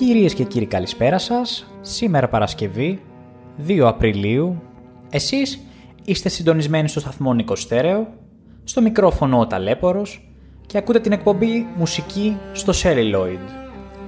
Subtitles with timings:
[0.00, 1.66] Κυρίες και κύριοι καλησπέρα σας.
[1.80, 3.00] Σήμερα Παρασκευή,
[3.66, 4.62] 2 Απριλίου.
[5.10, 5.60] Εσείς
[6.04, 8.08] είστε συντονισμένοι στο σταθμό Νίκο Στέρεο,
[8.64, 10.30] στο μικρόφωνο ο Ταλέπορος
[10.66, 13.38] και ακούτε την εκπομπή μουσική στο Celluloid,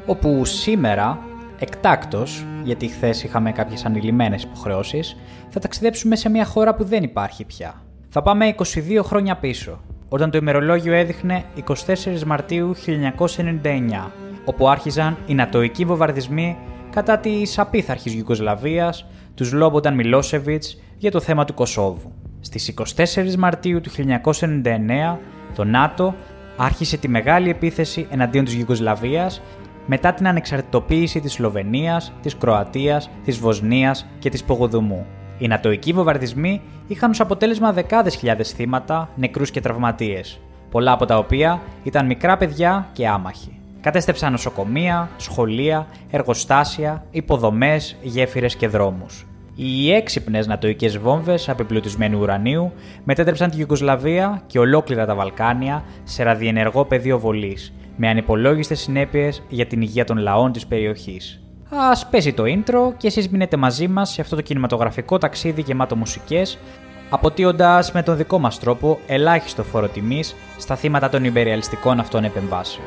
[0.07, 1.18] όπου σήμερα,
[1.59, 5.17] εκτάκτος, γιατί χθες είχαμε κάποιες ανηλυμένες υποχρεώσεις,
[5.49, 7.82] θα ταξιδέψουμε σε μια χώρα που δεν υπάρχει πια.
[8.09, 14.11] Θα πάμε 22 χρόνια πίσω, όταν το ημερολόγιο έδειχνε 24 Μαρτίου 1999,
[14.45, 16.57] όπου άρχιζαν οι νατοικοί βομβαρδισμοί
[16.91, 22.13] κατά της απίθαρχης Ιουγκοσλαβίας, τους Λόμποταν Μιλόσεβιτς για το θέμα του Κωσόβου.
[22.41, 25.19] Στις 24 Μαρτίου του 1999,
[25.55, 26.14] το ΝΑΤΟ
[26.57, 29.43] άρχισε τη μεγάλη επίθεση εναντίον της Ιουγκοσλαβίας
[29.86, 35.06] μετά την ανεξαρτητοποίηση της Σλοβενίας, της Κροατίας, της Βοσνίας και της Πογοδουμού.
[35.39, 41.19] Οι νατοικοί βομβαρδισμοί είχαν ως αποτέλεσμα δεκάδες χιλιάδες θύματα, νεκρούς και τραυματίες, πολλά από τα
[41.19, 43.61] οποία ήταν μικρά παιδιά και άμαχοι.
[43.83, 49.27] Κατέστρεψαν νοσοκομεία, σχολεία, εργοστάσια, υποδομές, γέφυρες και δρόμους.
[49.55, 52.72] Οι έξυπνες νατοικέ βόμβες απεμπλουτισμένου ουρανίου
[53.05, 59.66] μετέτρεψαν τη Ιουγκοσλαβία και ολόκληρα τα Βαλκάνια σε ραδιενεργό πεδίο βολής, με ανυπολόγιστες συνέπειες για
[59.66, 61.42] την υγεία των λαών της περιοχής.
[61.69, 65.97] Α πέσει το intro και εσείς μείνετε μαζί μας σε αυτό το κινηματογραφικό ταξίδι γεμάτο
[65.97, 66.58] μουσικές,
[67.10, 72.86] αποτείοντας με τον δικό μας τρόπο ελάχιστο φόρο τιμής στα θύματα των υπεριαλιστικών αυτών επεμβάσεων.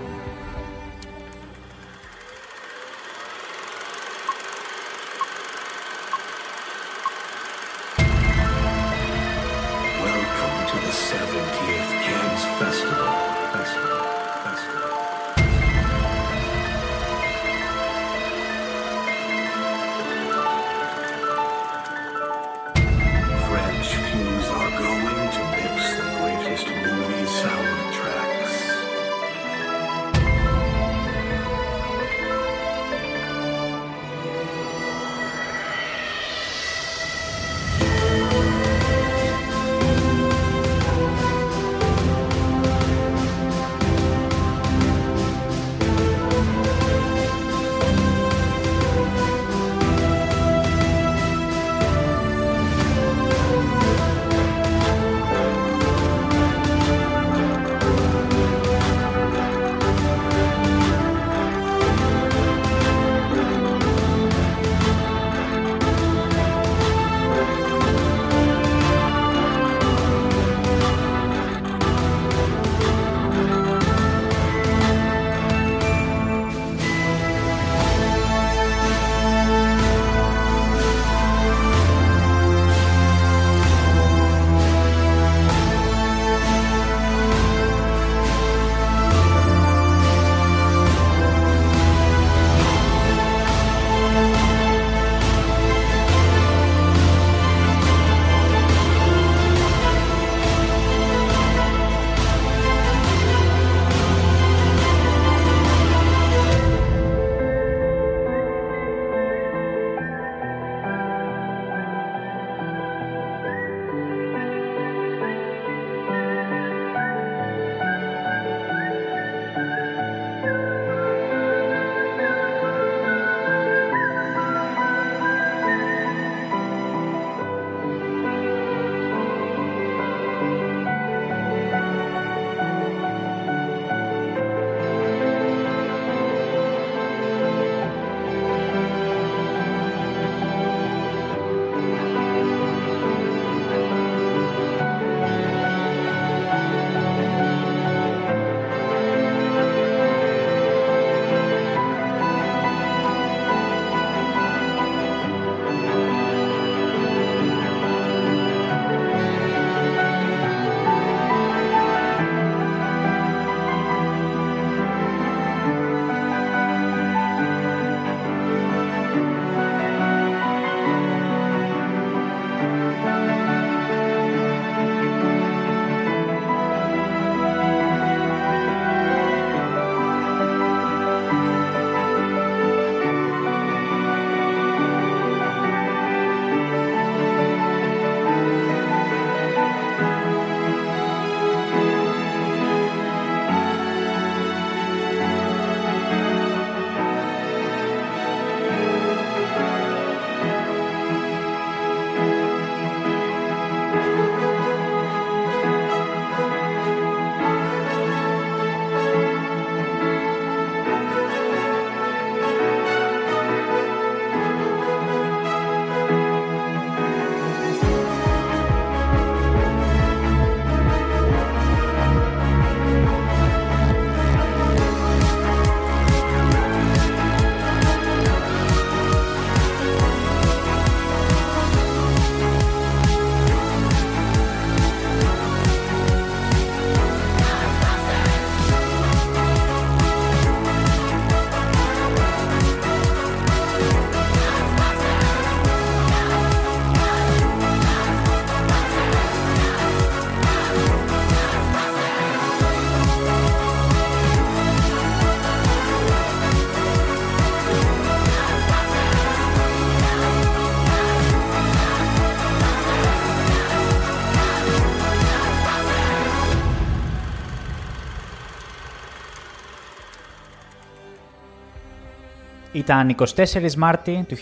[272.86, 274.36] Ήταν 24 Μάρτη του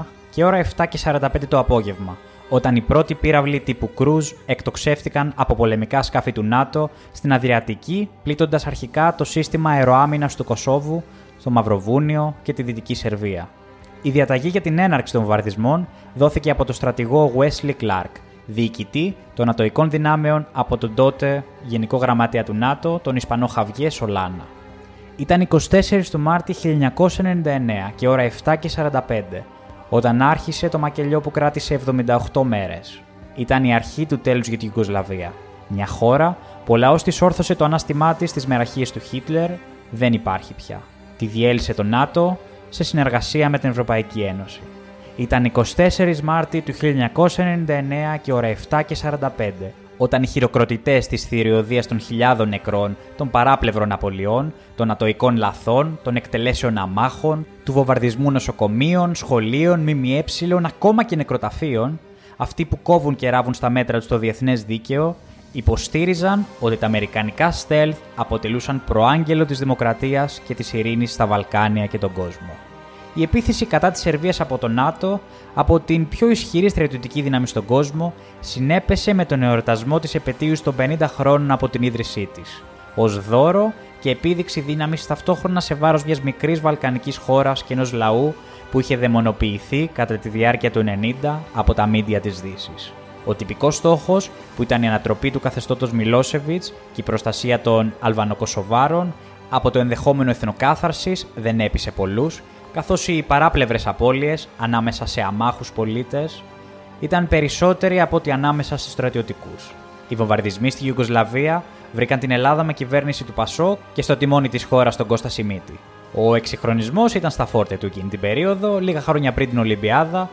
[0.00, 1.18] 1999 και ώρα 7 και 45
[1.48, 2.16] το απόγευμα,
[2.48, 8.66] όταν οι πρώτοι πύραυλοι τύπου Cruise εκτοξεύτηκαν από πολεμικά σκάφη του ΝΑΤΟ στην Αδριατική, πλήττοντας
[8.66, 11.02] αρχικά το σύστημα αεροάμυνας του Κωσόβου,
[11.38, 13.48] στο Μαυροβούνιο και τη Δυτική Σερβία.
[14.02, 18.12] Η διαταγή για την έναρξη των βομβαρδισμών δόθηκε από τον στρατηγό Wesley Clark,
[18.46, 24.55] διοικητή των Νατοικών δυνάμεων από τον τότε Γενικό Γραμματέα του ΝΑΤΟ, τον Ισπανό Χαβιέ Σολάνα.
[25.16, 29.22] Ήταν 24 του Μάρτη 1999 και ώρα 7 και 45,
[29.88, 31.80] όταν άρχισε το μακελιό που κράτησε
[32.32, 33.00] 78 μέρες.
[33.34, 35.32] Ήταν η αρχή του τέλους για την Ιουγκοσλαβία.
[35.68, 39.50] Μια χώρα που ο λαός της όρθωσε το ανάστημά της στις μεραχίες του Χίτλερ
[39.90, 40.80] δεν υπάρχει πια.
[41.18, 42.38] Τη διέλυσε το ΝΑΤΟ
[42.68, 44.60] σε συνεργασία με την Ευρωπαϊκή Ένωση.
[45.16, 49.28] Ήταν 24 Μάρτη του 1999 και ώρα 7 και 45,
[49.96, 56.16] όταν οι χειροκροτητές της θηριωδίας των χιλιάδων νεκρών, των παράπλευρων απολειών, των ατοικών λαθών, των
[56.16, 60.24] εκτελέσεων αμάχων, του βομβαρδισμού νοσοκομείων, σχολείων, ΜΜΕ,
[60.62, 62.00] ακόμα και νεκροταφείων,
[62.36, 65.16] αυτοί που κόβουν και ράβουν στα μέτρα τους το διεθνές δίκαιο,
[65.52, 71.98] υποστήριζαν ότι τα αμερικανικά stealth αποτελούσαν προάγγελο της δημοκρατίας και της ειρήνης στα Βαλκάνια και
[71.98, 72.65] τον κόσμο.
[73.18, 75.20] Η επίθεση κατά της Σερβίας από το ΝΑΤΟ,
[75.54, 80.74] από την πιο ισχυρή στρατιωτική δύναμη στον κόσμο, συνέπεσε με τον εορτασμό της επαιτίους των
[80.78, 82.62] 50 χρόνων από την ίδρυσή της,
[82.94, 88.34] ως δώρο και επίδειξη δύναμης ταυτόχρονα σε βάρος μιας μικρής βαλκανικής χώρας και ενός λαού
[88.70, 90.84] που είχε δαιμονοποιηθεί κατά τη διάρκεια του
[91.22, 92.92] 90 από τα μίντια της Δύσης.
[93.24, 99.14] Ο τυπικός στόχος, που ήταν η ανατροπή του καθεστώτος Μιλόσεβιτς και η προστασία των Αλβανοκοσοβάρων
[99.50, 102.42] από το ενδεχόμενο εθνοκάθαρσης, δεν έπεισε πολλούς,
[102.76, 106.42] καθώς οι παράπλευρες απώλειες ανάμεσα σε αμάχους πολίτες
[107.00, 109.74] ήταν περισσότεροι από ό,τι ανάμεσα στου στρατιωτικούς.
[110.08, 114.64] Οι βομβαρδισμοί στη Ιουγκοσλαβία βρήκαν την Ελλάδα με κυβέρνηση του Πασό και στο τιμόνι της
[114.64, 115.78] χώρας τον Κώστα Σιμίτη.
[116.14, 120.30] Ο εξυγχρονισμός ήταν στα φόρτε του εκείνη την περίοδο, λίγα χρόνια πριν την Ολυμπιάδα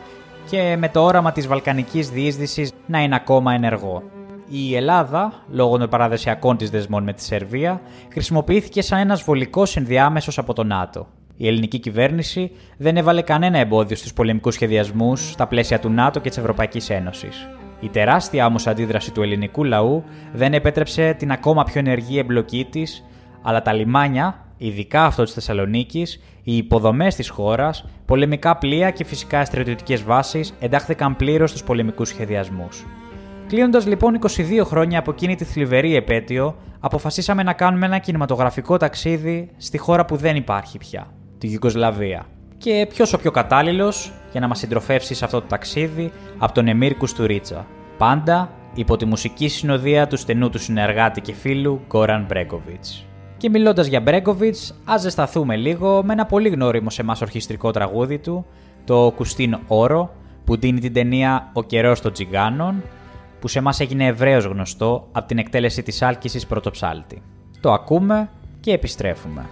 [0.50, 4.02] και με το όραμα της βαλκανικής διείσδυσης να είναι ακόμα ενεργό.
[4.48, 7.80] Η Ελλάδα, λόγω των παραδοσιακών της δεσμών με τη Σερβία,
[8.12, 11.06] χρησιμοποιήθηκε σαν ένας βολικός ενδιάμεσος από το ΝΑΤΟ.
[11.36, 16.28] Η ελληνική κυβέρνηση δεν έβαλε κανένα εμπόδιο στους πολεμικούς σχεδιασμούς στα πλαίσια του ΝΑΤΟ και
[16.28, 17.48] της Ευρωπαϊκής Ένωσης.
[17.80, 23.04] Η τεράστια όμω αντίδραση του ελληνικού λαού δεν επέτρεψε την ακόμα πιο ενεργή εμπλοκή της,
[23.42, 29.44] αλλά τα λιμάνια ειδικά αυτό της Θεσσαλονίκης, οι υποδομές της χώρας, πολεμικά πλοία και φυσικά
[29.44, 32.86] στρατιωτικές βάσεις εντάχθηκαν πλήρως στους πολεμικούς σχεδιασμούς.
[33.48, 39.50] Κλείνοντας λοιπόν 22 χρόνια από εκείνη τη θλιβερή επέτειο, αποφασίσαμε να κάνουμε ένα κινηματογραφικό ταξίδι
[39.56, 41.06] στη χώρα που δεν υπάρχει πια,
[41.44, 42.26] τη Γιουγκοσλαβία.
[42.58, 46.68] Και ποιος ο πιο κατάλληλος για να μας συντροφεύσει σε αυτό το ταξίδι από τον
[46.68, 47.66] Εμμύρ Κουστουρίτσα.
[47.98, 53.06] Πάντα υπό τη μουσική συνοδεία του στενού του συνεργάτη και φίλου Γκόραν Μπρέκοβιτς.
[53.36, 58.18] Και μιλώντας για Μπρέγκοβιτς, ας ζεσταθούμε λίγο με ένα πολύ γνώριμο σε εμάς ορχιστρικό τραγούδι
[58.18, 58.46] του,
[58.84, 62.82] το Κουστίν Όρο, που δίνει την ταινία Ο καιρός των Τζιγκάνων,
[63.40, 67.22] που σε εμάς έγινε ευρέω γνωστό από την εκτέλεση της άλκησης πρωτοψάλτη.
[67.60, 69.46] Το ακούμε και επιστρέφουμε.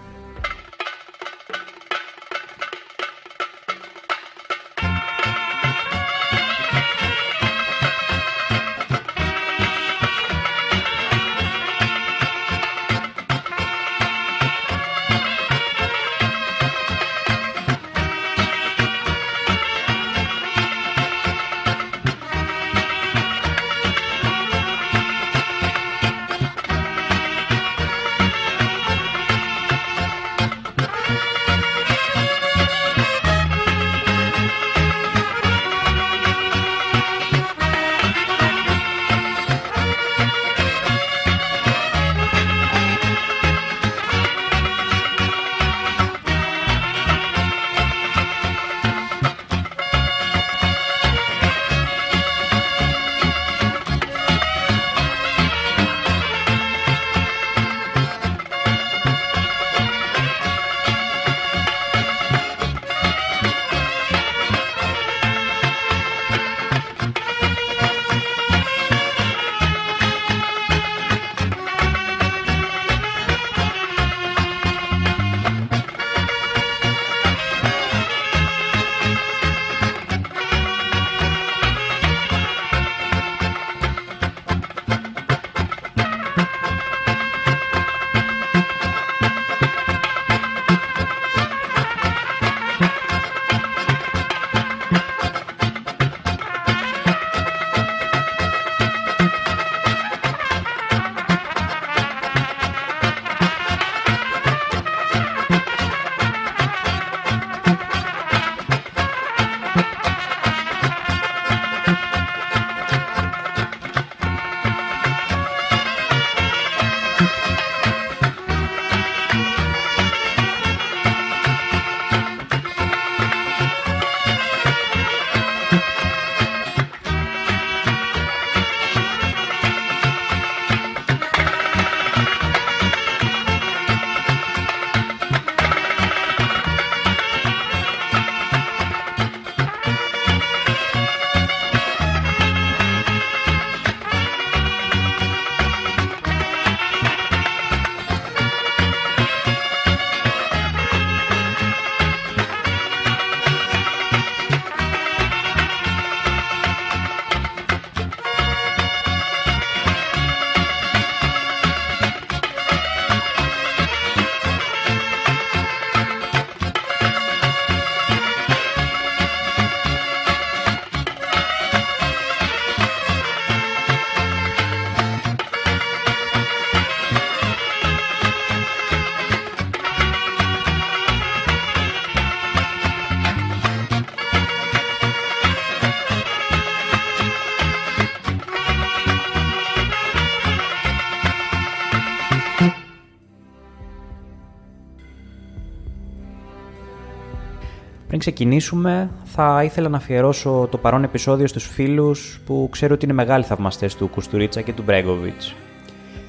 [198.23, 203.45] Ξεκινήσουμε, θα ήθελα να αφιερώσω το παρόν επεισόδιο στους φίλους που ξέρω ότι είναι μεγάλοι
[203.45, 205.55] θαυμαστές του Κουστουρίτσα και του Μπρέγκοβιτς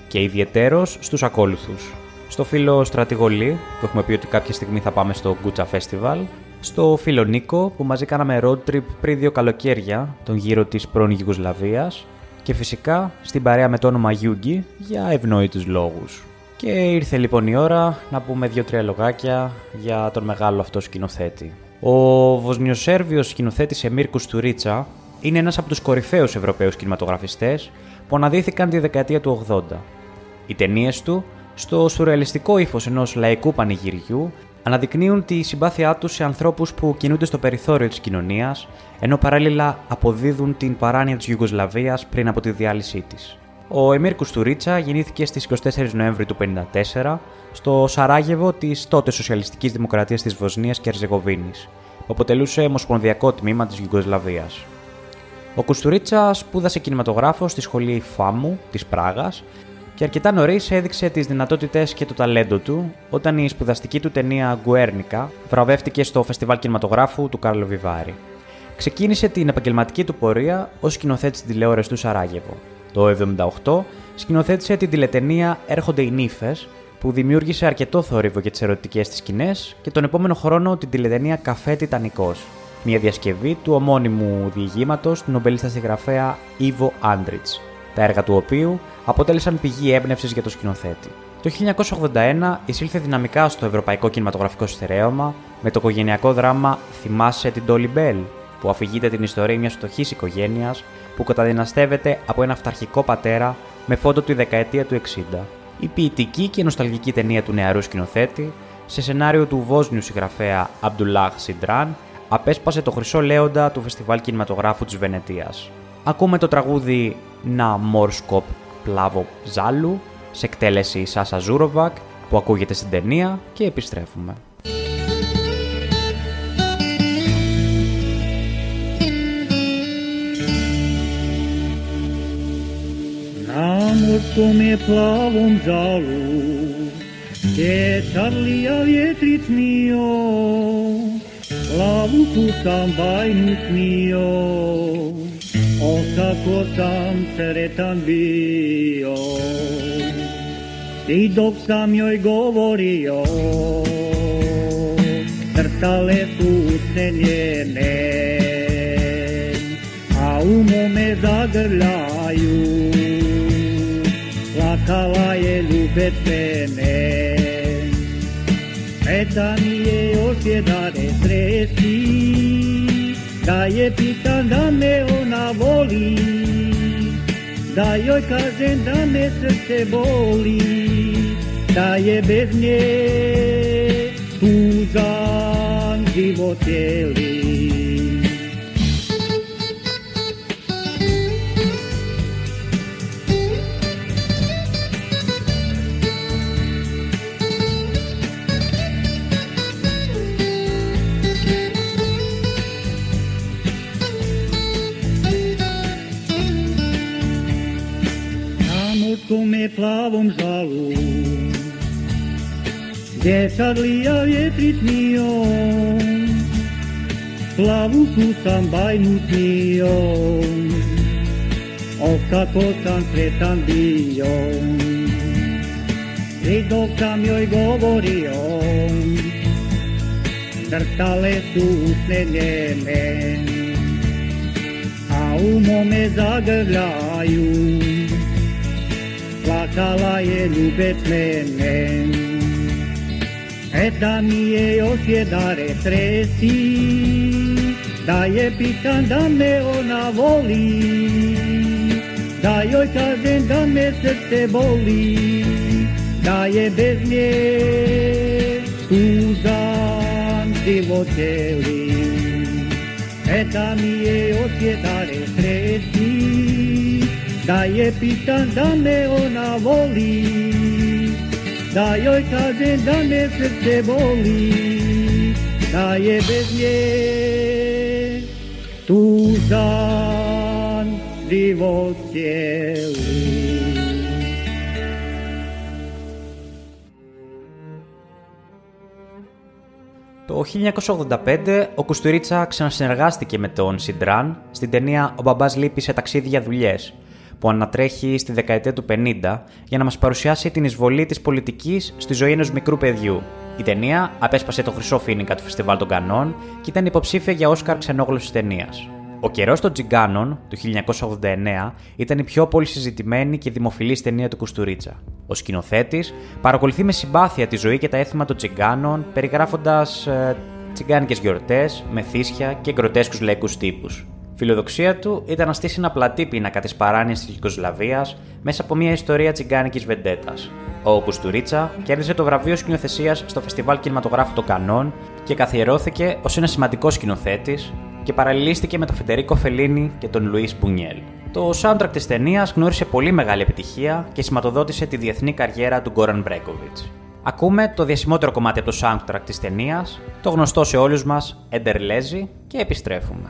[0.08, 1.94] και ιδιαιτέρως στους ακόλουθους.
[2.28, 6.18] Στο φίλο Στρατηγολή, που έχουμε πει ότι κάποια στιγμή θα πάμε στο Γκούτσα Festival,
[6.60, 11.12] στο φίλο Νίκο, που μαζί κάναμε road trip πριν δύο καλοκαίρια, τον γύρο της πρώην
[11.12, 12.06] Γιουγκοσλαβίας,
[12.44, 16.24] και φυσικά στην παρέα με το όνομα Γιούγκη για ευνόητους λόγους.
[16.58, 21.54] Και ήρθε λοιπόν η ώρα να πούμε δύο-τρία λογάκια για τον μεγάλο αυτό σκηνοθέτη.
[21.86, 24.88] Ο Βοσνιοσέρβιος σκηνοθέτης Εμίρ Κουστουρίτσα
[25.22, 27.72] είναι ένας από τους κορυφαίους Ευρωπαίους κινηματογραφιστές
[28.08, 29.62] που αναδύθηκαν τη δεκαετία του 80.
[30.48, 31.24] Οι ταινίες του,
[31.56, 34.32] στο σουρεαλιστικό ύφος ενός λαϊκού πανηγυριού,
[34.63, 38.68] αναδεικνύουν τη συμπάθειά τους σε ανθρώπους που κινούνται στο περιθώριο της κοινωνίας,
[39.00, 43.38] ενώ παράλληλα αποδίδουν την παράνοια της Ιουγκοσλαβίας πριν από τη διάλυσή της.
[43.67, 46.36] Ο Εμίρ Κουστουρίτσα γεννήθηκε στις 24 Νοέμβρη του
[46.93, 47.17] 1954
[47.51, 53.79] στο Σαράγεβο της τότε Σοσιαλιστικής Δημοκρατίας της Βοσνίας και Ερζεγοβίνης, που αποτελούσε ομοσπονδιακό τμήμα της
[53.79, 54.65] Ιουγκοσλαβίας.
[55.55, 59.43] Ο Κουστουρίτσα σπούδασε κινηματογράφο στη σχολή ΦΑΜΟΥ της Πράγας
[59.96, 64.60] και αρκετά νωρίς έδειξε τις δυνατότητες και το ταλέντο του όταν η σπουδαστική του ταινία
[64.63, 68.13] Γκουέρνικα βραβεύτηκε στο φεστιβάλ κινηματογράφου του Κάρλο Βιβάρη.
[68.77, 72.58] Ξεκίνησε την επαγγελματική του πορεία ως σκηνοθέτη τηλεόραση του Σαράγεβο.
[72.94, 73.16] Το
[73.64, 73.84] 1978
[74.16, 76.68] σκηνοθέτησε την τηλετενία Έρχονται οι νύφες,
[77.00, 81.36] που δημιούργησε αρκετό θόρυβο για τις ερωτικές της σκηνές και τον επόμενο χρόνο την τηλετενία
[81.36, 82.46] Καφέ Τιτανικός,
[82.84, 87.48] μια διασκευή του ομώνυμου διηγήματος του νομπελίστα συγγραφέα Ιβο Άντριτ,
[87.96, 91.08] τα έργα του οποίου αποτέλεσαν πηγή έμπνευσης για το σκηνοθέτη.
[91.42, 91.50] Το
[92.14, 98.18] 1981 εισήλθε δυναμικά στο ευρωπαϊκό κινηματογραφικό στερέωμα με το οικογενειακό δράμα Θυμάσαι την Τόλι Μπέλ,
[98.63, 100.84] που αφηγείται την ιστορία μιας φτωχής οικογένειας
[101.15, 103.55] που καταδυναστεύεται από ένα αυταρχικό πατέρα
[103.86, 105.01] με φόντο τη δεκαετία του
[105.34, 105.38] 60.
[105.79, 108.53] Η ποιητική και νοσταλγική ταινία του νεαρού σκηνοθέτη,
[108.86, 111.96] σε σενάριο του Βόσνιου συγγραφέα Αμπτουλάχ Σιντράν,
[112.29, 115.70] απέσπασε το χρυσό λέοντα του Φεστιβάλ Κινηματογράφου της Βενετίας.
[116.03, 118.44] Ακούμε το τραγούδι «Na morskom
[118.84, 120.00] plavom žalu»
[120.32, 121.96] σε εκτέλεση Σάσα Ζούροβακ
[122.29, 124.34] που ακούγεται στην ταινία και επιστρέφουμε.
[134.13, 136.46] Morskom plavom žalu,
[137.43, 140.17] gdje Čarlija vjetric mio,
[141.75, 144.29] Plavu tu sam bajnu snio,
[145.82, 149.15] o kako sam sretan bio.
[151.08, 153.24] I dok sam joj govorio,
[155.55, 158.39] crtale su usne njene,
[160.20, 162.93] a u mome zagrljaju,
[166.25, 167.34] mene.
[169.10, 172.06] Eta mi je još jedane tresi
[173.46, 176.18] Da je pitan da me ona voli.
[177.75, 180.62] Da joj kažem da me srce boli
[181.75, 187.93] Da je bez nje tužan život cijeli
[209.63, 210.93] morskom plavom žalu.
[213.17, 215.46] Gdje Čarlija vjetric mio
[217.55, 219.88] Plavu su sam bajnu snio.
[222.01, 224.25] O kako sam sretan bio.
[226.50, 228.60] I dok sam joj govorio
[230.70, 233.38] Crtale su usne njene
[235.12, 237.83] A u mome zagrljaju
[239.74, 242.06] plakala je ljubet mene.
[243.74, 246.80] E da mi je još jedare tresi,
[248.06, 251.36] da je pitan da me ona voli,
[252.42, 255.46] da joj kažem da me srce boli,
[256.24, 257.33] da je bez nje
[258.90, 261.94] tužan život cijeli.
[263.29, 266.52] E da mi je još jedare tresi,
[267.48, 270.24] da je pitan da me ona voli
[271.74, 275.34] Da joj kažem da me srce boli.
[275.72, 278.24] Da je bez nje
[278.88, 280.88] tužan
[281.29, 283.34] život cijeli
[290.27, 294.42] Το 1985 ο Κουστουρίτσα ξανασυνεργάστηκε με τον Σιντράν.
[294.51, 296.94] Στην ταινία «Ο μπαμπάς λείπει σε ταξίδι για δουλειές»,
[297.44, 302.14] που ανατρέχει στη δεκαετία του 50 για να μας παρουσιάσει την εισβολή της πολιτικής στη
[302.14, 303.22] ζωή ενός μικρού παιδιού.
[303.58, 307.77] Η ταινία απέσπασε το χρυσό φίνικα του Φεστιβάλ των Κανών και ήταν υποψήφια για Όσκαρ
[307.77, 308.90] ξενόγλωσης ταινίας.
[309.20, 314.38] Ο καιρός των Τζιγκάνων του 1989 ήταν η πιο πολύ συζητημένη και δημοφιλής ταινία του
[314.38, 315.00] Κουστουρίτσα.
[315.27, 320.36] Ο σκηνοθέτης παρακολουθεί με συμπάθεια τη ζωή και τα έθιμα των Τζιγκάνων, περιγράφοντας ε,
[320.74, 324.06] τσιγκάνικες γιορτές, μεθύσια και γκροτέσκους λαϊκούς τύπους.
[324.35, 328.91] Φιλοδοξία του ήταν να στήσει ένα πλατή πίνακα της παράνοιας της Ιουγκοσλαβίας μέσα από μια
[328.91, 330.51] ιστορία τσιγκάνικης βεντέτας.
[330.83, 334.93] Ο Κουστουρίτσα κέρδισε το βραβείο σκηνοθεσίας στο Φεστιβάλ Κινηματογράφου των Κανών
[335.24, 340.55] και καθιερώθηκε ως ένας σημαντικός σκηνοθέτης και παραλληλίστηκε με τον Φεντερίκο Φελίνη και τον Λουίς
[340.59, 340.98] Μπουνιέλ.
[341.31, 346.22] Το soundtrack της ταινίας γνώρισε πολύ μεγάλη επιτυχία και σηματοδότησε τη διεθνή καριέρα του Γκόραν
[346.22, 346.77] Μπρέγκοβιτς.
[347.24, 352.29] Ακούμε το διασημότερο κομμάτι από το soundtrack της ταινίας, το γνωστό σε όλους μας Εντερλέζι
[352.48, 353.29] και επιστρέφουμε.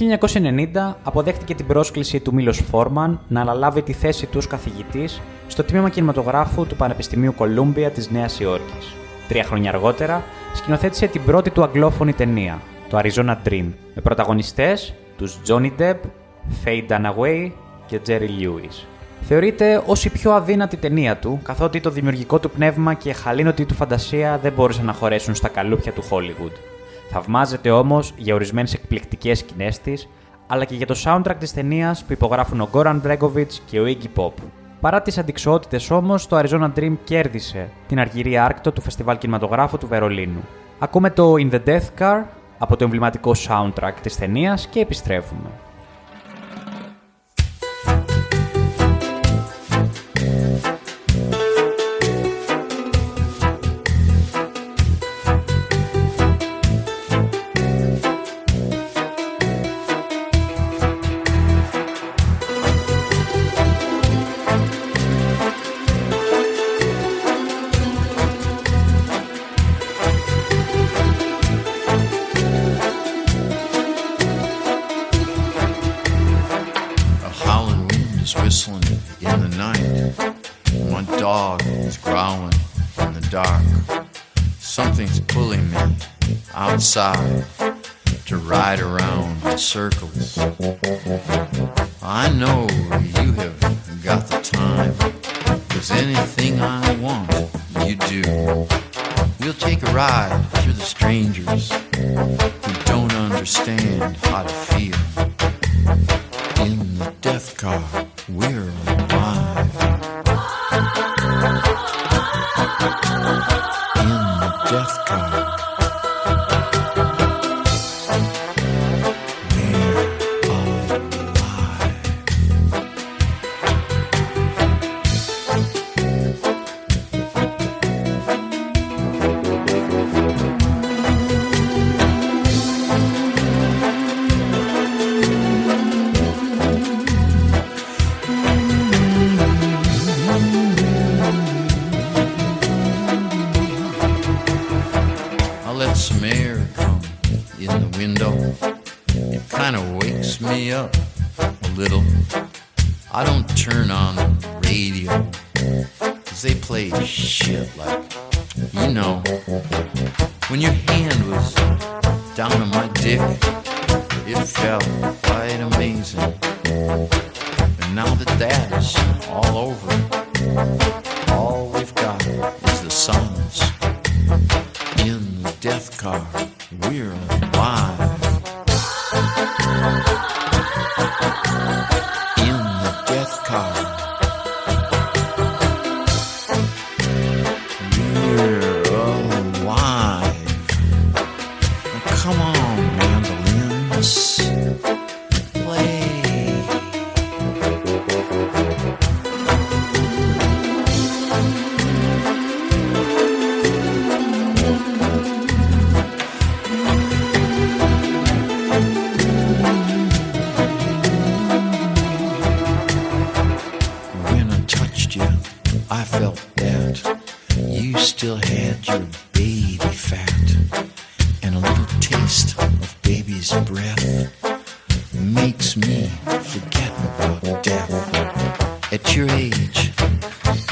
[0.00, 5.64] 1990 αποδέχτηκε την πρόσκληση του Μίλος Φόρμαν να αναλάβει τη θέση του ως καθηγητής στο
[5.64, 8.94] τμήμα κινηματογράφου του Πανεπιστημίου Κολούμπια της Νέας Υόρκης.
[9.28, 10.22] Τρία χρόνια αργότερα
[10.54, 15.96] σκηνοθέτησε την πρώτη του αγγλόφωνη ταινία, το Arizona Dream, με πρωταγωνιστές τους Johnny Depp,
[16.64, 17.50] Faye Dunaway
[17.86, 18.84] και Jerry Lewis.
[19.20, 23.74] Θεωρείται ως η πιο αδύνατη ταινία του, καθότι το δημιουργικό του πνεύμα και χαλήνωτη του
[23.74, 26.69] φαντασία δεν μπόρεσαν να χωρέσουν στα καλούπια του Hollywood.
[27.12, 30.08] Θαυμάζεται όμως για ορισμένες εκπληκτικές σκηνές της,
[30.46, 34.20] αλλά και για το soundtrack της ταινίας που υπογράφουν ο Goran Bregovic και ο Iggy
[34.20, 34.32] Pop.
[34.80, 39.86] Παρά τις αντικσότητες όμως, το Arizona Dream κέρδισε την αργυρή άρκτο του Φεστιβάλ Κινηματογράφου του
[39.86, 40.44] Βερολίνου.
[40.78, 42.22] Ακούμε το In the Death Car
[42.58, 45.50] από το εμβληματικό soundtrack της ταινίας και επιστρέφουμε.
[86.90, 90.36] To ride around in circles.
[92.02, 92.66] I know
[93.14, 94.92] you have got the time.
[95.68, 97.30] Cause anything I want,
[97.86, 98.66] you do.
[99.38, 101.70] We'll take a ride through the strangers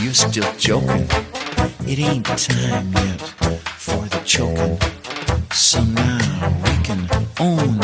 [0.01, 1.09] You're still joking.
[1.87, 3.21] It ain't time yet
[3.77, 4.79] for the choking.
[5.53, 7.09] So now we can
[7.41, 7.78] own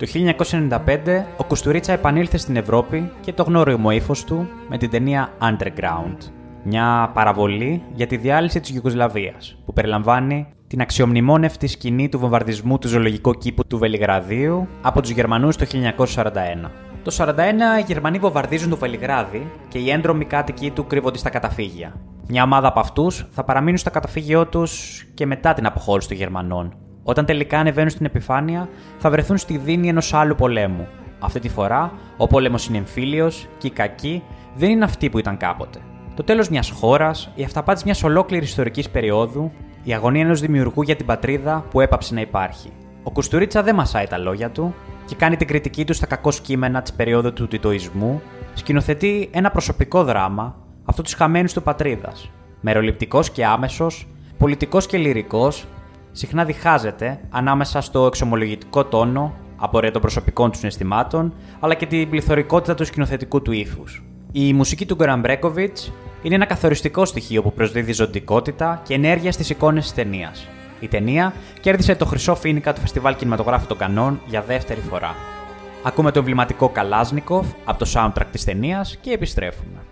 [0.00, 5.32] Το 1995 ο Κουστουρίτσα επανήλθε στην Ευρώπη και το γνώριμο ύφος του με την ταινία
[5.40, 6.16] Underground.
[6.62, 12.88] Μια παραβολή για τη διάλυση της Ιουγκοσλαβίας που περιλαμβάνει την αξιομνημόνευτη σκηνή του βομβαρδισμού του
[12.88, 15.66] ζωολογικού κήπου του Βελιγραδίου από τους Γερμανούς το
[16.14, 16.70] 1941.
[17.02, 17.38] Το 1941
[17.80, 21.94] οι Γερμανοί βομβαρδίζουν το Βελιγράδι και οι έντρομοι κάτοικοι του κρύβονται στα καταφύγια.
[22.28, 26.74] Μια ομάδα από αυτούς θα παραμείνουν στα καταφύγιό τους και μετά την αποχώρηση των Γερμανών.
[27.02, 30.88] Όταν τελικά ανεβαίνουν στην επιφάνεια, θα βρεθούν στη δίνη ενός άλλου πολέμου.
[31.18, 34.22] Αυτή τη φορά, ο πόλεμος είναι εμφύλιος και οι κακοί
[34.54, 35.78] δεν είναι αυτοί που ήταν κάποτε.
[36.14, 40.96] Το τέλος μιας χώρας, η αυταπάτη μιας ολόκληρης ιστορικής περίοδου, η αγωνία ενός δημιουργού για
[40.96, 42.72] την πατρίδα που έπαψε να υπάρχει.
[43.02, 46.82] Ο Κουστουρίτσα δεν μασάει τα λόγια του και κάνει την κριτική του στα κακό κείμενα
[46.82, 48.22] της περίοδου του τιτοισμού,
[48.54, 52.30] σκηνοθετεί ένα προσωπικό δράμα, αυτό τη χαμένους του πατρίδας.
[52.60, 54.08] Μεροληπτικός και άμεσος,
[54.38, 55.66] πολιτικός και λυρικός,
[56.12, 62.74] συχνά διχάζεται ανάμεσα στο εξομολογητικό τόνο, απορρέει των προσωπικών του συναισθημάτων, αλλά και την πληθωρικότητα
[62.74, 64.02] του σκηνοθετικού του ύφους.
[64.32, 65.78] Η μουσική του Γκοραν Μπρέκοβιτ
[66.22, 70.46] είναι ένα καθοριστικό στοιχείο που προσδίδει ζωτικότητα και ενέργεια στις εικόνες της ταινίας.
[70.80, 75.14] Η ταινία κέρδισε το χρυσό φίνικα του Φεστιβάλ Κινηματογράφου των Κανών για δεύτερη φορά.
[75.82, 79.89] Ακούμε το εμβληματικό Καλάζνικοφ από το soundtrack της ταινίας και επιστρέφουμε.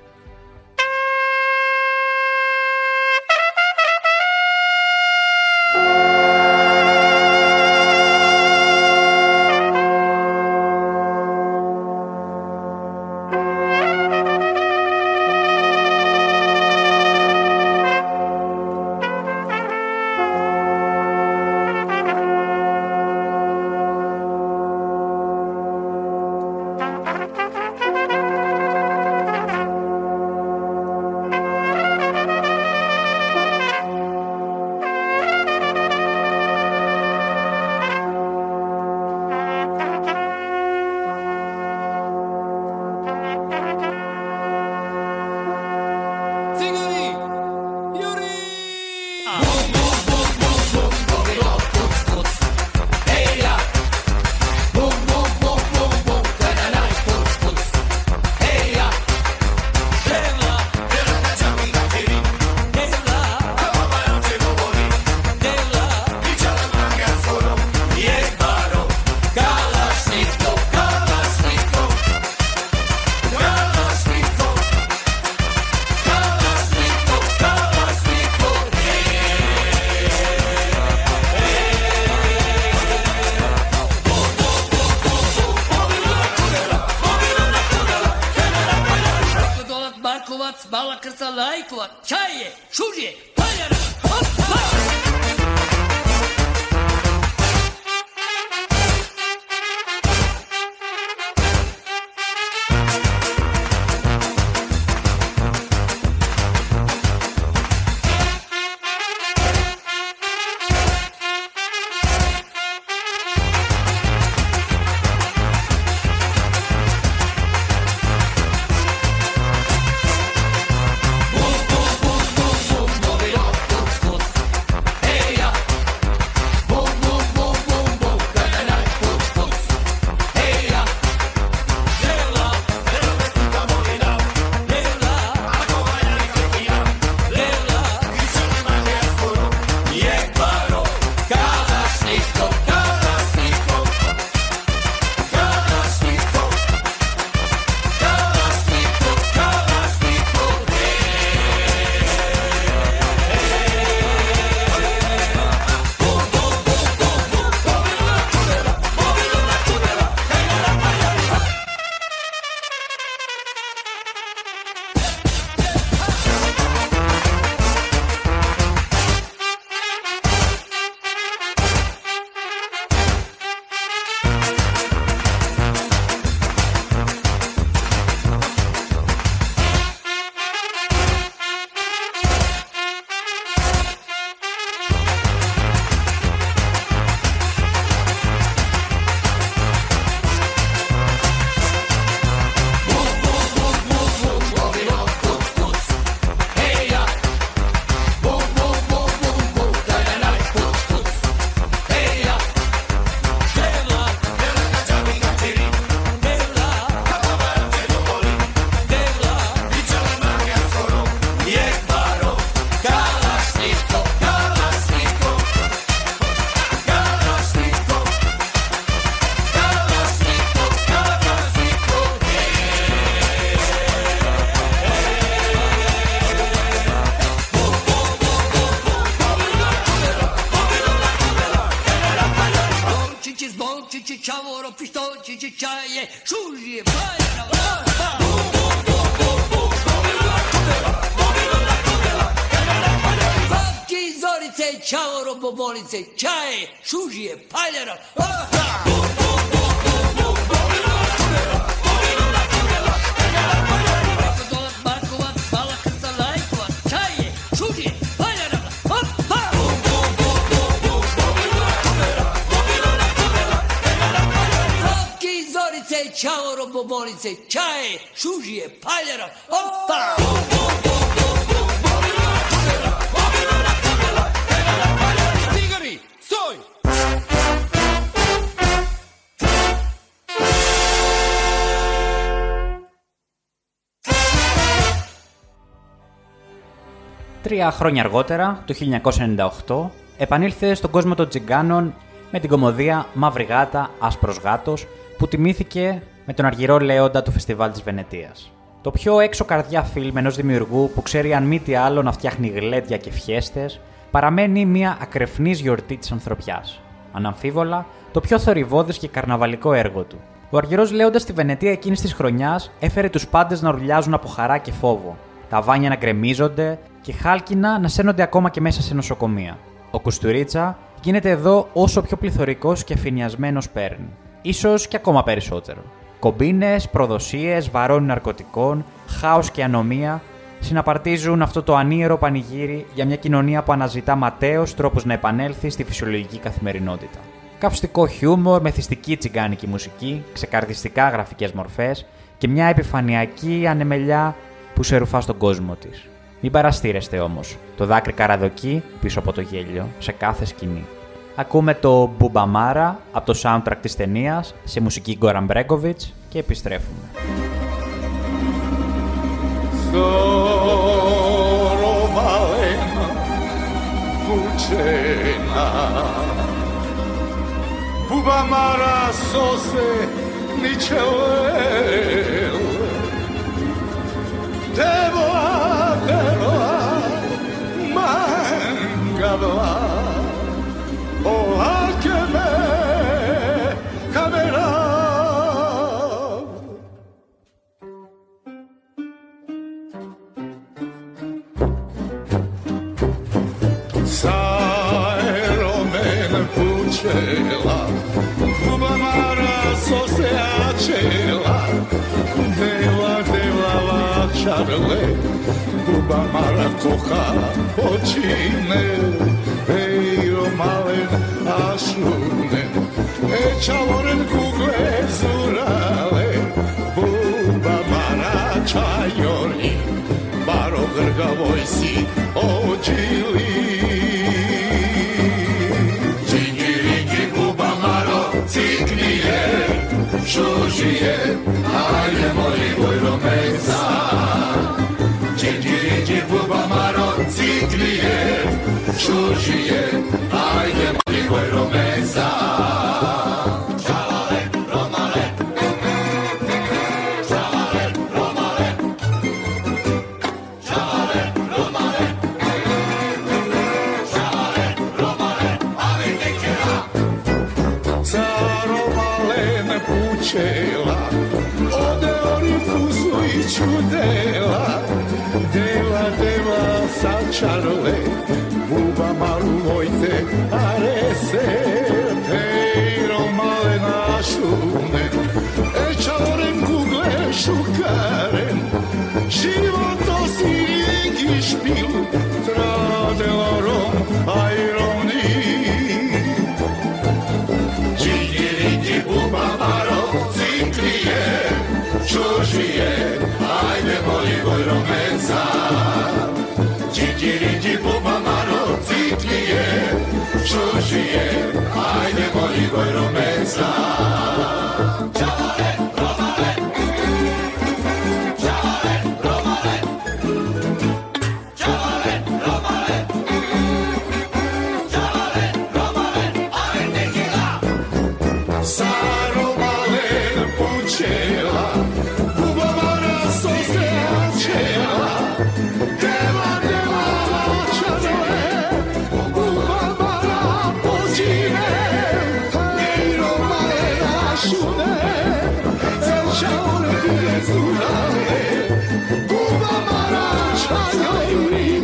[244.89, 247.97] čavoro bobolice, čaje, šužije, paljara.
[248.17, 248.59] Opa!
[266.21, 270.17] čavoro bobolice, čaje, šužije, paljara, opa!
[270.19, 270.88] Bum, bum, bum.
[287.49, 288.75] Τρία χρόνια αργότερα, το
[289.67, 291.95] 1998, επανήλθε στον κόσμο των τσιγκάνων
[292.31, 294.87] με την κομμωδία Μαύρη Γάτα, Άσπρος Γάτος,
[295.19, 298.53] που τιμήθηκε με τον αργυρό λέοντα του Φεστιβάλ της Βενετίας.
[298.83, 302.49] Το πιο έξω καρδιά φιλμ ενός δημιουργού που ξέρει αν μη τι άλλο να φτιάχνει
[302.49, 303.81] γλέντια και φιέστες,
[304.11, 306.81] παραμένει μια ακρεφνής γιορτή της ανθρωπιάς.
[307.13, 310.19] Αναμφίβολα, το πιο θορυβώδες και καρναβαλικό έργο του.
[310.51, 314.59] Ο αργυρός Λέοντας στη Βενετία εκείνης της χρονιάς έφερε τους πάντες να ουρλιάζουν από χαρά
[314.59, 315.17] και φόβο,
[315.49, 319.59] τα βάνια να γκρεμίζονται και χάλκινα να σένονται ακόμα και μέσα σε νοσοκομεία.
[319.91, 324.09] Ο Κουστουρίτσα γίνεται εδώ όσο πιο πληθωρικός και αφηνιασμένο παίρνει.
[324.43, 325.81] Ίσως και ακόμα περισσότερο.
[326.19, 330.23] Κομπίνες, προδοσίες, βαρώνει ναρκωτικών, χάος και ανομία
[330.61, 335.85] συναπαρτίζουν αυτό το ανίερο πανηγύρι για μια κοινωνία που αναζητά ματέως τρόπους να επανέλθει στη
[335.85, 337.19] φυσιολογική καθημερινότητα.
[337.59, 342.07] Καυστικό χιούμορ, μεθυστική τσιγκάνικη μουσική, ξεκαρδιστικά γραφικές μορφές
[342.39, 344.37] και μια επιφανειακή ανεμελιά
[344.79, 346.05] που σε ρουφά στον κόσμο της.
[346.41, 347.57] Μην παραστήρεστε όμως.
[347.77, 350.85] Το δάκρυ καραδοκεί πίσω από το γέλιο σε κάθε σκηνή.
[351.35, 357.03] Ακούμε το Μπουμπαμάρα από το soundtrack της ταινίας σε μουσική Γκόραν Μπρέγκοβιτς και επιστρέφουμε.
[359.93, 363.07] Soro malena
[364.25, 365.69] pučena
[368.09, 368.99] Buba mara
[369.31, 369.87] sose
[370.63, 371.17] ničel
[374.75, 375.38] Devil.
[404.39, 405.17] Vačarle
[405.87, 407.25] Buba mara koha
[407.77, 408.85] počine
[409.69, 411.09] Eiro malen
[411.47, 412.71] ašunen
[413.33, 416.27] E čavoren kugle zurale
[416.97, 419.73] Buba mara čajori
[420.47, 423.49] Baro grgavoj si ođili.
[428.49, 429.67] Ciklije
[430.27, 431.37] Šužije,
[431.67, 432.98] ajde moli
[438.99, 439.83] čučije,
[440.33, 442.29] ajde mali moj romesa.
[443.87, 444.41] Čalale,
[444.73, 445.25] romale,
[447.29, 447.85] čalale,
[448.15, 448.69] romale,
[450.69, 451.23] čalale,
[451.57, 452.07] romale,
[454.13, 454.67] čalale,
[454.99, 456.79] romale, ali ti ćela.
[458.03, 458.27] Za
[458.67, 461.01] romale me pučela,
[461.73, 462.55] ode oni
[463.27, 464.83] i čudela,
[465.53, 467.15] dela, dela sa
[468.69, 470.15] buba malu vojte,
[470.53, 471.47] are se
[472.29, 475.05] teiro male našune,
[475.83, 478.59] e čarem kugle šukarem,
[479.29, 480.53] životo si
[481.07, 481.93] igi špil,
[482.47, 483.95] tradelorom
[484.45, 485.29] ajroni.
[488.01, 490.03] Čigi rigi buba maro
[490.37, 491.25] cinkrije,
[492.11, 492.93] čužije,
[493.41, 496.08] ajde boli boj romeca.
[500.89, 501.53] Komšije,
[502.05, 503.67] ajde boli goj rumenca
[540.99, 541.78] knowing me.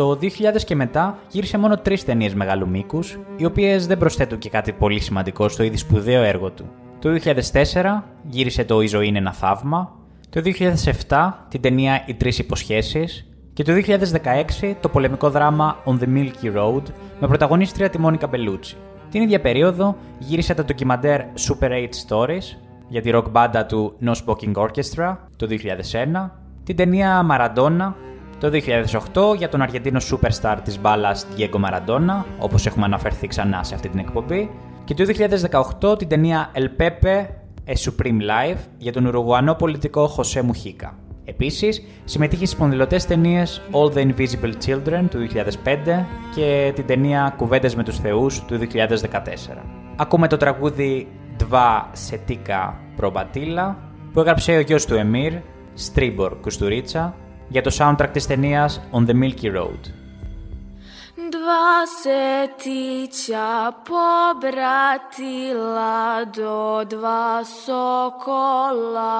[0.00, 0.28] Το 2000
[0.64, 3.00] και μετά γύρισε μόνο τρεις ταινίες μεγάλου μήκου,
[3.36, 6.64] οι οποίες δεν προσθέτουν και κάτι πολύ σημαντικό στο ήδη σπουδαίο έργο του.
[6.98, 9.92] Το 2004 γύρισε το Η ζωή είναι ένα θαύμα,
[10.30, 10.42] το
[11.08, 13.72] 2007 την ταινία Οι Τρεις Υποσχέσεις και το
[14.60, 16.82] 2016 το πολεμικό δράμα On the Milky Road
[17.20, 18.76] με πρωταγωνίστρια τη Μόνικα Μπελούτσι.
[19.10, 22.56] Την ίδια περίοδο γύρισε τα ντοκιμαντέρ Super 8 Stories
[22.88, 26.30] για τη rock μπάντα του No Smoking Orchestra το 2001,
[26.64, 27.92] την ταινία Maradona
[28.40, 28.50] το
[29.32, 33.88] 2008 για τον Αργεντίνο superstar της μπάλας Diego Maradona, όπως έχουμε αναφερθεί ξανά σε αυτή
[33.88, 34.50] την εκπομπή,
[34.84, 35.04] και το
[35.80, 37.26] 2018 την ταινία El Pepe
[37.66, 40.98] A Supreme Life για τον Ουρουγουανό πολιτικό Χωσέ Μουχίκα.
[41.24, 47.74] Επίσης, συμμετείχε στις πονδυλωτές ταινίες All the Invisible Children του 2005 και την ταινία Κουβέντες
[47.74, 49.64] με τους Θεούς του 2014.
[49.96, 51.80] Ακούμε το τραγούδι Dva
[52.10, 53.74] Setika Probatila
[54.12, 55.32] που έγραψε ο γιος του Εμίρ,
[55.74, 57.14] Στρίμπορ Κουστουρίτσα,
[57.50, 59.82] για το soundtrack της ταινίας On the Milky Road.
[61.36, 65.44] Dva se tića pobratila
[66.38, 69.16] do dva sokola.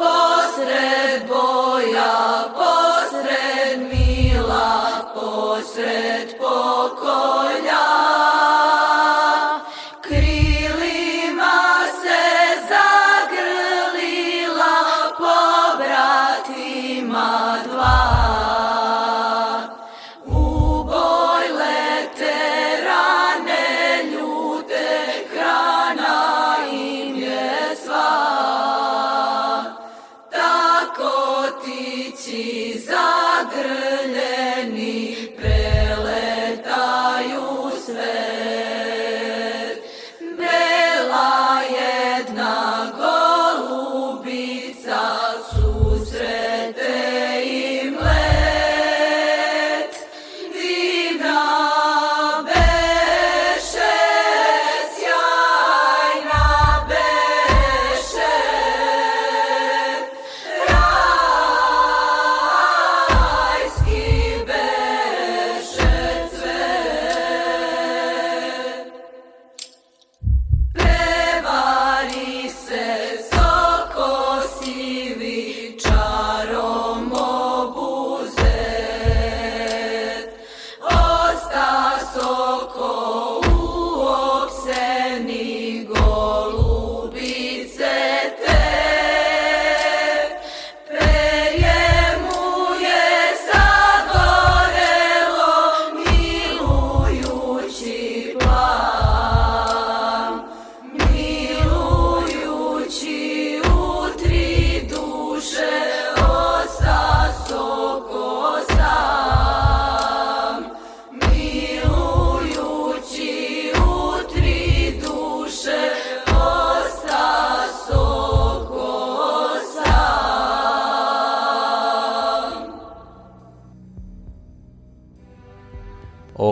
[0.00, 2.16] Posred boja,
[2.60, 4.72] posred mila,
[5.16, 7.86] posred pokolja.
[32.78, 33.30] za.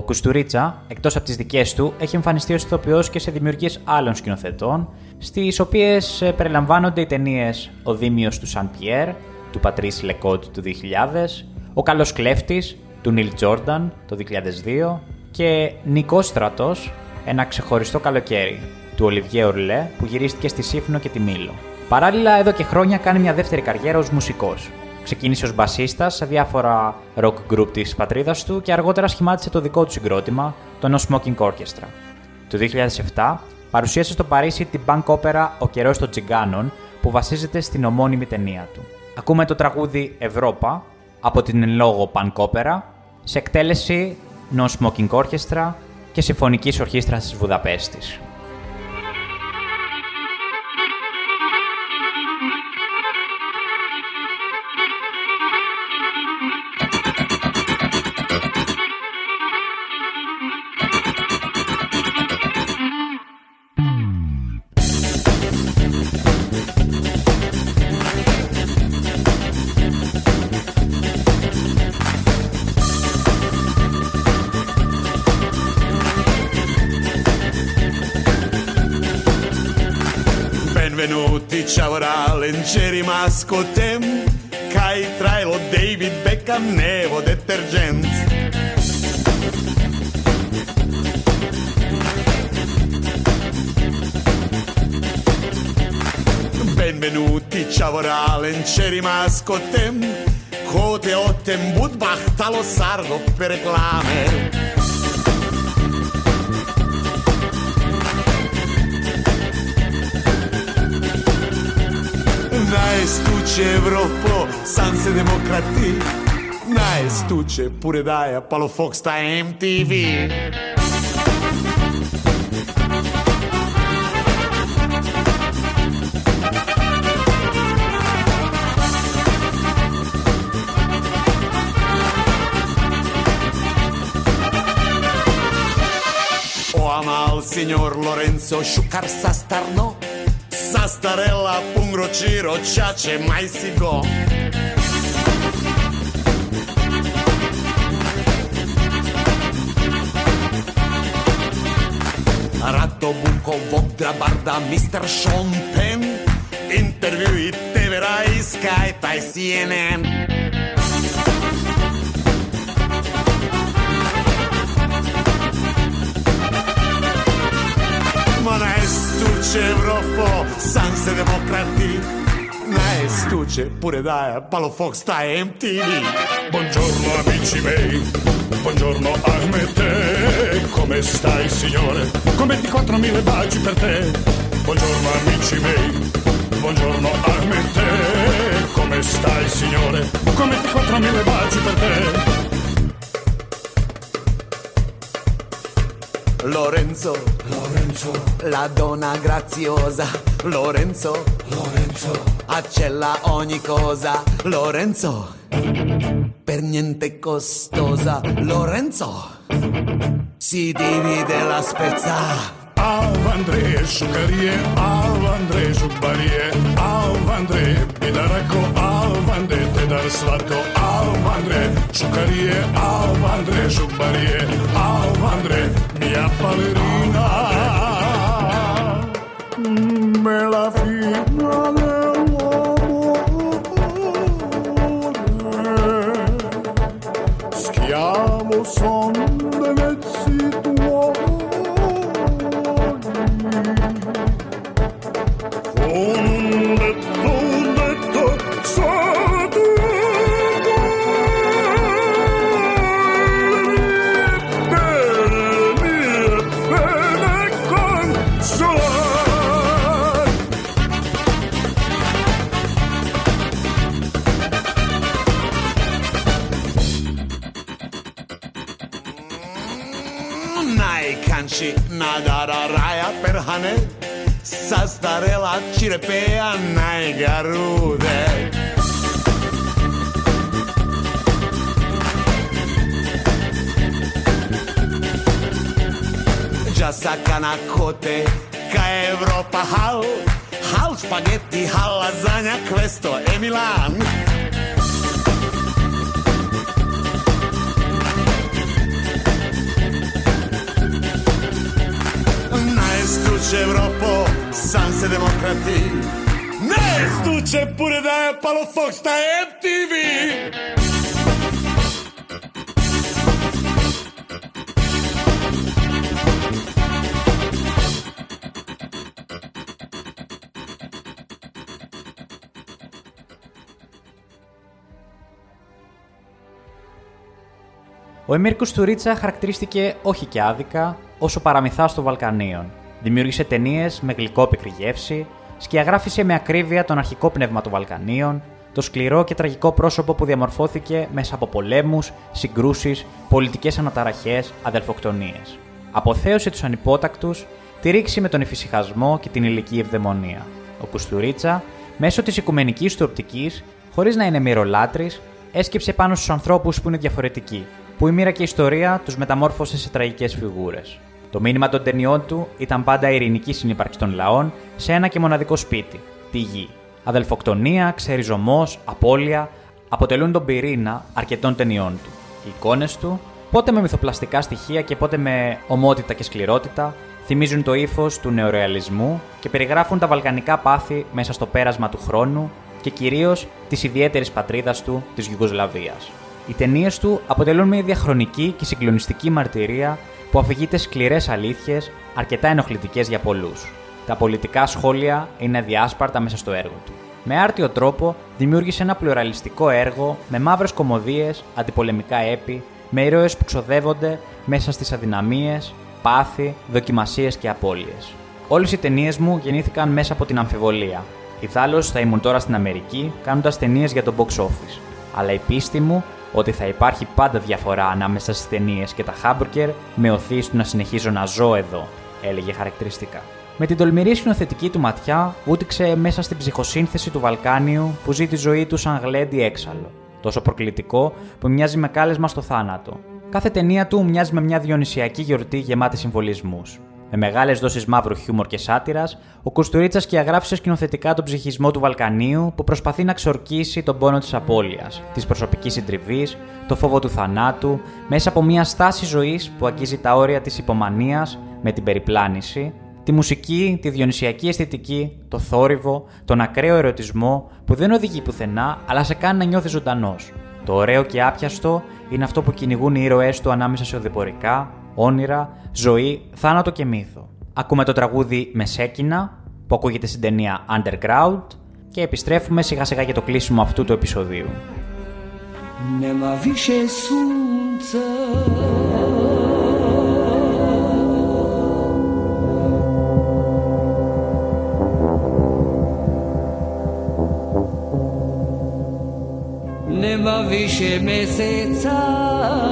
[0.09, 4.89] Κουστουρίτσα, εκτός από τις δικές του, έχει εμφανιστεί ως ηθοποιός και σε δημιουργίες άλλων σκηνοθετών,
[5.19, 9.09] στις οποίες ε, περιλαμβάνονται οι ταινίες «Ο Δήμιος του Σαν Πιέρ»
[9.53, 11.45] του Πατρίς Λεκότ του 2000,
[11.75, 14.99] «Ο Καλός Κλέφτης» του Νίλ Τζόρνταν το 2002
[15.31, 16.93] και «Νικός Στρατός,
[17.25, 18.61] ένα ξεχωριστό καλοκαίρι»
[18.97, 21.55] του Ολιβιέ Ορλέ που γυρίστηκε στη Σύφνο και τη Μήλο.
[21.89, 24.71] Παράλληλα, εδώ και χρόνια κάνει μια δεύτερη καριέρα ως μουσικός.
[25.09, 29.85] Ξεκίνησε ως μπασίστας σε διάφορα rock group της πατρίδας του και αργότερα σχημάτισε το δικό
[29.85, 31.87] του συγκρότημα, το No Smoking Orchestra.
[32.49, 32.59] Το
[33.15, 33.37] 2007
[33.71, 38.69] παρουσίασε στο Παρίσι την punk όπερα «Ο καιρός των τσιγκάνων» που βασίζεται στην ομώνυμη ταινία
[38.75, 38.81] του.
[39.19, 40.83] Ακούμε το τραγούδι «Ευρώπα»
[41.21, 42.95] από την εν λόγω punk όπερα
[43.25, 44.17] σε εκτέλεση
[44.57, 45.73] No Smoking Orchestra
[46.13, 48.21] και Συμφωνικής Ορχήστρας της Βουδαπέστης.
[82.49, 84.25] Alen c'è rimasto tem,
[84.73, 88.07] cai tra lo David Beckham nevo detergent.
[96.75, 100.03] Benvenuti, ciao Alen, c'è rimasto tem,
[100.69, 104.78] cote o tembut bachtalo sardo per reclame.
[112.99, 115.93] Najstuče Evropo, sam se demokrati
[116.67, 119.13] Najstuče pure daja Palo Fox ta
[119.45, 119.93] MTV
[136.75, 140.08] O amal signor Lorenzo Šukar sastarno
[140.73, 144.03] Zastarela pungročiro čače majsiko
[152.63, 155.09] Rato Vukovog drabarda Mr.
[155.09, 156.05] Sean Penn
[156.79, 160.28] Intervjui TV-a i Skype-a i CNN
[169.19, 172.01] najstuče Evropo, sam se demokrati
[172.67, 175.89] Najstuče pure daja Palo Fox ta MTV
[176.53, 178.01] Buongiorno amici miei,
[178.63, 182.11] buongiorno Ahmete, come stai signore?
[182.37, 184.11] Come di 4.000 baci per te.
[184.65, 186.11] Buongiorno amici miei,
[186.61, 187.87] buongiorno Ahmete,
[188.73, 190.11] come stai signore?
[190.35, 192.38] Come di 4.000 baci per te.
[196.45, 197.17] Lorenzo,
[197.49, 198.13] Lorenzo,
[198.45, 200.07] la donna graziosa.
[200.45, 202.13] Lorenzo, Lorenzo,
[202.47, 204.23] accella ogni cosa.
[204.45, 205.35] Lorenzo,
[206.45, 208.21] per niente costosa.
[208.39, 209.29] Lorenzo,
[210.37, 212.57] si divide la spezza.
[212.75, 221.63] Avandre, Šukarije, Avandre, Žubarije, Avandre, Bidarako, Avandre, dar svatko Al vandre,
[221.93, 224.41] šukarije Al vandre, šubarije
[224.77, 225.63] Al vandre,
[226.01, 227.29] mia palerina.
[230.25, 231.25] Me la fina
[231.77, 231.93] de
[237.63, 239.38] Schiamo sonno
[308.59, 309.11] daje Palo Fox na
[309.49, 309.93] MTV
[328.27, 332.73] Ο Εμμύρ Κουστουρίτσα χαρακτηρίστηκε όχι και άδικα, όσο παραμυθά των Βαλκανίων.
[333.03, 335.27] Δημιούργησε ταινίες με γλυκόπικρη γεύση,
[335.59, 338.43] σκιαγράφησε με ακρίβεια τον αρχικό πνεύμα των Βαλκανίων,
[338.73, 345.59] το σκληρό και τραγικό πρόσωπο που διαμορφώθηκε μέσα από πολέμους, συγκρούσεις, πολιτικές αναταραχές, αδελφοκτονίες.
[345.93, 347.47] Αποθέωσε τους ανυπότακτους,
[347.81, 350.47] τη ρήξη με τον εφησυχασμό και την ηλική ευδαιμονία.
[350.81, 351.63] Ο Κουστουρίτσα,
[351.97, 355.21] μέσω της οικουμενικής του οπτικής, χωρίς να είναι μυρολάτρης,
[355.53, 357.67] έσκυψε πάνω στους ανθρώπους που είναι διαφορετικοί,
[357.99, 360.99] που η μοίρα και η ιστορία τους μεταμόρφωσε σε τραγικές φιγούρες.
[361.31, 365.19] Το μήνυμα των ταινιών του ήταν πάντα η ειρηνική συνύπαρξη των λαών σε ένα και
[365.19, 366.01] μοναδικό σπίτι,
[366.31, 366.69] τη γη.
[367.05, 369.51] Αδελφοκτονία, ξεριζωμός, απώλεια
[369.89, 372.11] αποτελούν τον πυρήνα αρκετών ταινιών του.
[372.45, 373.21] Οι εικόνες του,
[373.51, 376.95] πότε με μυθοπλαστικά στοιχεία και πότε με ομότητα και σκληρότητα,
[377.27, 382.51] θυμίζουν το ύφος του νεορεαλισμού και περιγράφουν τα βαλκανικά πάθη μέσα στο πέρασμα του χρόνου
[382.81, 386.11] και κυρίως της ιδιαίτερης πατρίδας του, της Γιουγκοσλαβίας.
[386.49, 389.99] Οι ταινίες του αποτελούν μια διαχρονική και συγκλονιστική μαρτυρία
[390.31, 393.73] που αφηγείται σκληρές αλήθειες, αρκετά ενοχλητικές για πολλούς.
[394.07, 396.93] Τα πολιτικά σχόλια είναι διάσπαρτα μέσα στο έργο του.
[397.25, 403.45] Με άρτιο τρόπο δημιούργησε ένα πλουραλιστικό έργο με μαύρες κομμωδίες, αντιπολεμικά έπι, με ήρωες που
[403.45, 408.13] ξοδεύονται μέσα στις αδυναμίες, πάθη, δοκιμασίες και απώλειες.
[408.49, 411.05] Όλες οι ταινίες μου γεννήθηκαν μέσα από την αμφιβολία.
[411.41, 414.81] Ιδάλω θα ήμουν τώρα στην Αμερική κάνοντας ταινίες για το box office.
[415.15, 419.71] Αλλά η πίστη μου ότι θα υπάρχει πάντα διαφορά ανάμεσα στις ταινίες και τα χάμπουργκερ
[419.95, 421.87] με οθείς στο να συνεχίζω να ζω εδώ,
[422.23, 423.21] έλεγε χαρακτηριστικά.
[423.61, 428.37] Με την τολμηρή σκηνοθετική του ματιά, βούτυξε μέσα στην ψυχοσύνθεση του Βαλκάνιου που ζει τη
[428.37, 429.91] ζωή του σαν γλέντι έξαλλο.
[430.21, 433.01] Τόσο προκλητικό που μοιάζει με κάλεσμα στο θάνατο.
[433.31, 436.79] Κάθε ταινία του μοιάζει με μια διονυσιακή γιορτή γεμάτη συμβολισμούς.
[437.11, 442.53] Με μεγάλες δόσεις μαύρου χιούμορ και σάτυρας, ο Κουστουρίτσας σκιαγράφησε σκηνοθετικά τον ψυχισμό του Βαλκανίου
[442.57, 446.37] που προσπαθεί να ξορκίσει τον πόνο της απώλειας, της προσωπικής συντριβής,
[446.69, 451.39] το φόβο του θανάτου, μέσα από μια στάση ζωής που αγγίζει τα όρια της υπομανίας
[451.63, 457.91] με την περιπλάνηση, τη μουσική, τη διονυσιακή αισθητική, το θόρυβο, τον ακραίο ερωτισμό που δεν
[457.91, 460.33] οδηγεί πουθενά αλλά σε κάνει να νιώθει ζωντανός.
[460.65, 465.57] Το ωραίο και άπιαστο είναι αυτό που κυνηγούν οι ήρωές του ανάμεσα σε οδηπορικά, όνειρα,
[465.73, 467.29] ζωή, θάνατο και μύθο.
[467.53, 471.43] Ακούμε το τραγούδι Μεσέκινα που ακούγεται στην ταινία Underground
[471.91, 474.47] και επιστρέφουμε σιγά σιγά για το κλείσιμο αυτού του επεισοδίου.
[476.01, 478.07] Nema više sunca
[490.01, 492.68] Nema više meseca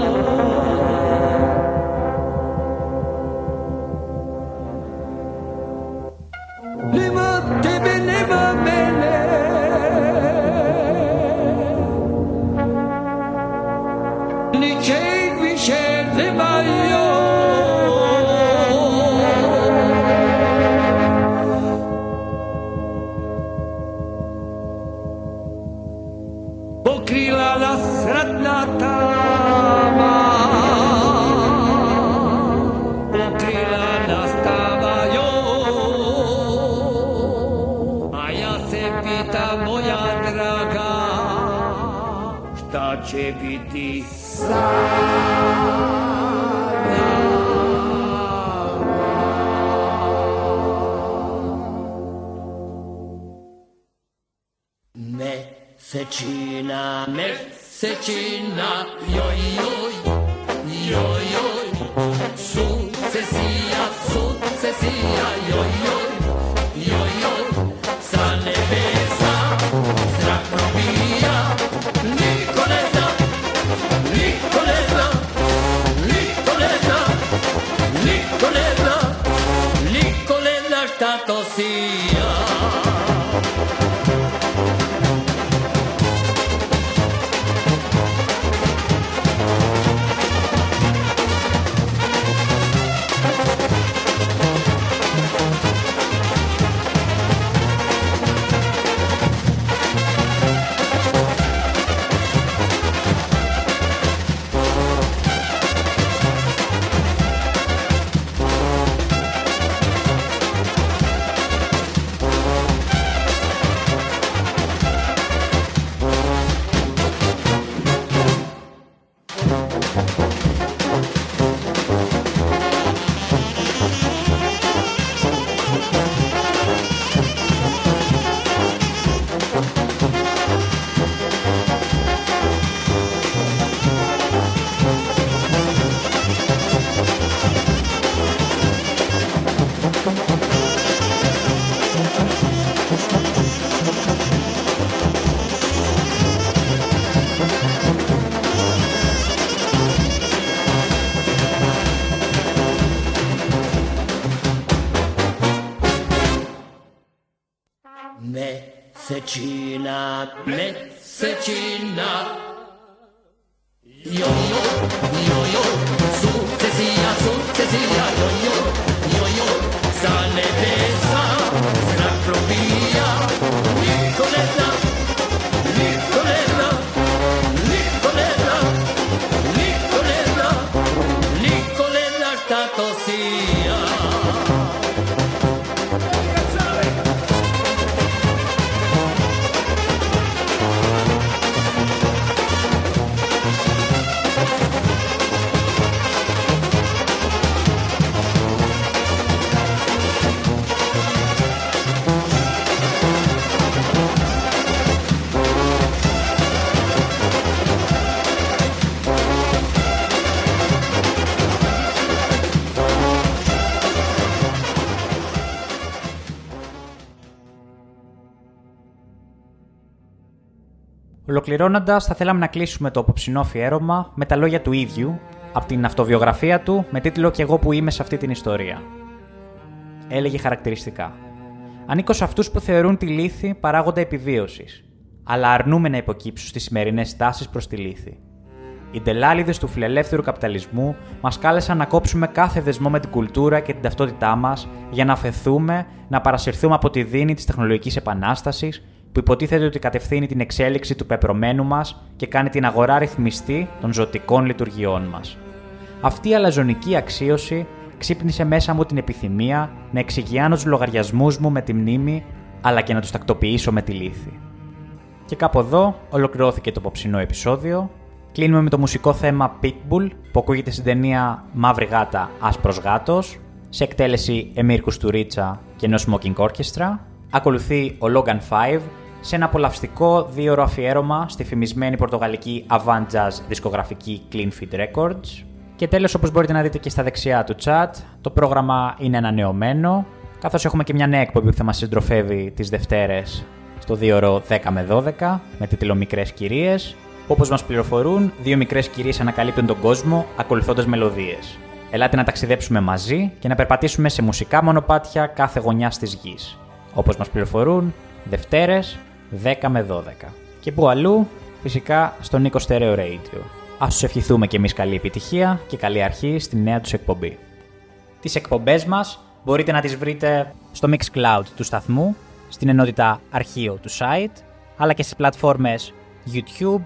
[56.06, 59.94] Mesečina, mesečina, joj, joj,
[60.90, 61.68] joj, joj,
[62.36, 63.82] sukcesija,
[64.12, 66.10] sukcesija, joj, joj,
[66.76, 67.44] joj, joj,
[68.10, 69.34] sa nebesa
[70.20, 71.36] zrak probija,
[72.04, 73.06] niko ne zna,
[74.14, 75.06] niko ne zna,
[76.06, 76.98] niko ne zna,
[78.14, 78.48] niko
[80.40, 80.54] ne
[81.56, 82.05] sija.
[221.36, 225.20] Ολοκληρώνοντας, θα θέλαμε να κλείσουμε το απόψινό αφιέρωμα με τα λόγια του ίδιου
[225.52, 228.82] από την αυτοβιογραφία του με τίτλο «Κι εγώ που είμαι σε αυτή την ιστορία».
[230.08, 231.12] Έλεγε χαρακτηριστικά.
[231.86, 234.84] Ανήκω σε αυτούς που θεωρούν τη λύθη παράγοντα επιβίωσης,
[235.24, 238.18] αλλά αρνούμε να υποκύψουν στις σημερινές τάσεις προς τη λύθη.
[238.90, 243.72] Οι ντελάλιδες του φιλελεύθερου καπιταλισμού μας κάλεσαν να κόψουμε κάθε δεσμό με την κουλτούρα και
[243.72, 248.82] την ταυτότητά μας για να αφαιθούμε να παρασυρθούμε από τη δίνη της τεχνολογικής επανάστασης
[249.16, 253.92] που υποτίθεται ότι κατευθύνει την εξέλιξη του πεπρωμένου μας και κάνει την αγορά ρυθμιστή των
[253.92, 255.36] ζωτικών λειτουργιών μας.
[256.00, 257.66] Αυτή η αλαζονική αξίωση
[257.98, 262.24] ξύπνησε μέσα μου την επιθυμία να εξηγιάνω τους λογαριασμούς μου με τη μνήμη,
[262.60, 264.40] αλλά και να τους τακτοποιήσω με τη λύθη.
[265.24, 267.90] Και κάπου εδώ ολοκληρώθηκε το απόψινό επεισόδιο.
[268.32, 273.38] Κλείνουμε με το μουσικό θέμα Pitbull που ακούγεται στην ταινία Μαύρη Γάτα Άσπρος Γάτος
[273.68, 276.98] σε εκτέλεση Εμίρ Κουστουρίτσα και No Smoking Orchestra.
[277.30, 278.38] Ακολουθεί ο Logan
[278.76, 278.80] 5
[279.26, 285.44] σε ένα απολαυστικό δύο αφιέρωμα στη φημισμένη πορτογαλική avant jazz δισκογραφική Clean Feed Records.
[285.76, 287.88] Και τέλος, όπως μπορείτε να δείτε και στα δεξιά του chat,
[288.20, 290.06] το πρόγραμμα είναι ανανεωμένο,
[290.40, 293.46] καθώς έχουμε και μια νέα εκπομπή που θα μας συντροφεύει τις Δευτέρες
[293.78, 296.96] στο 2 ώρο 10 με 12, με τίτλο Μικρές Κυρίες.
[297.28, 301.58] Όπως μας πληροφορούν, δύο μικρές κυρίες ανακαλύπτουν τον κόσμο ακολουθώντας μελωδίες.
[301.90, 306.58] Ελάτε να ταξιδέψουμε μαζί και να περπατήσουμε σε μουσικά μονοπάτια κάθε γωνιά της γης.
[306.94, 307.94] Όπως μας πληροφορούν,
[308.30, 308.98] Δευτέρες
[309.44, 310.02] 10 με 12.
[310.60, 311.28] Και που αλλού,
[311.62, 313.40] φυσικά στο Νίκο Stereo Radio.
[313.78, 317.38] Ας τους ευχηθούμε και εμείς καλή επιτυχία και καλή αρχή στη νέα τους εκπομπή.
[318.20, 322.16] Τις εκπομπές μας μπορείτε να τις βρείτε στο Mixcloud του σταθμού,
[322.48, 324.42] στην ενότητα αρχείο του site,
[324.76, 325.92] αλλά και στις πλατφόρμες
[326.32, 326.82] YouTube,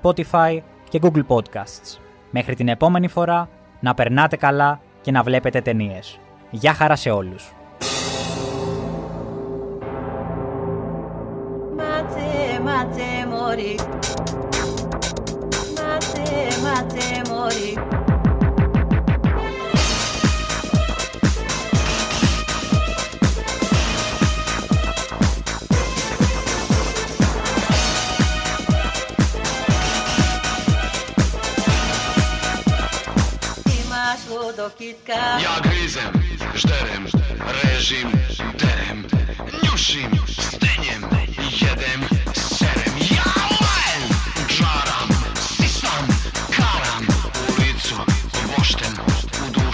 [0.00, 0.58] Spotify
[0.88, 1.98] και Google Podcasts.
[2.30, 3.48] Μέχρι την επόμενη φορά,
[3.80, 6.18] να περνάτε καλά και να βλέπετε ταινίες.
[6.50, 7.52] Γεια χαρά σε όλους!
[13.58, 13.76] Mate, mori.
[15.74, 17.76] Mate, mate, mori.
[33.66, 35.12] Imaš vodokitka.
[35.42, 36.12] Ja grizem,
[36.54, 37.06] žderem,
[37.62, 38.12] režim,
[38.58, 39.06] derem,
[39.62, 41.02] njušim, stenjem,
[41.50, 42.27] jedem,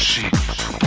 [0.05, 0.84] sheep.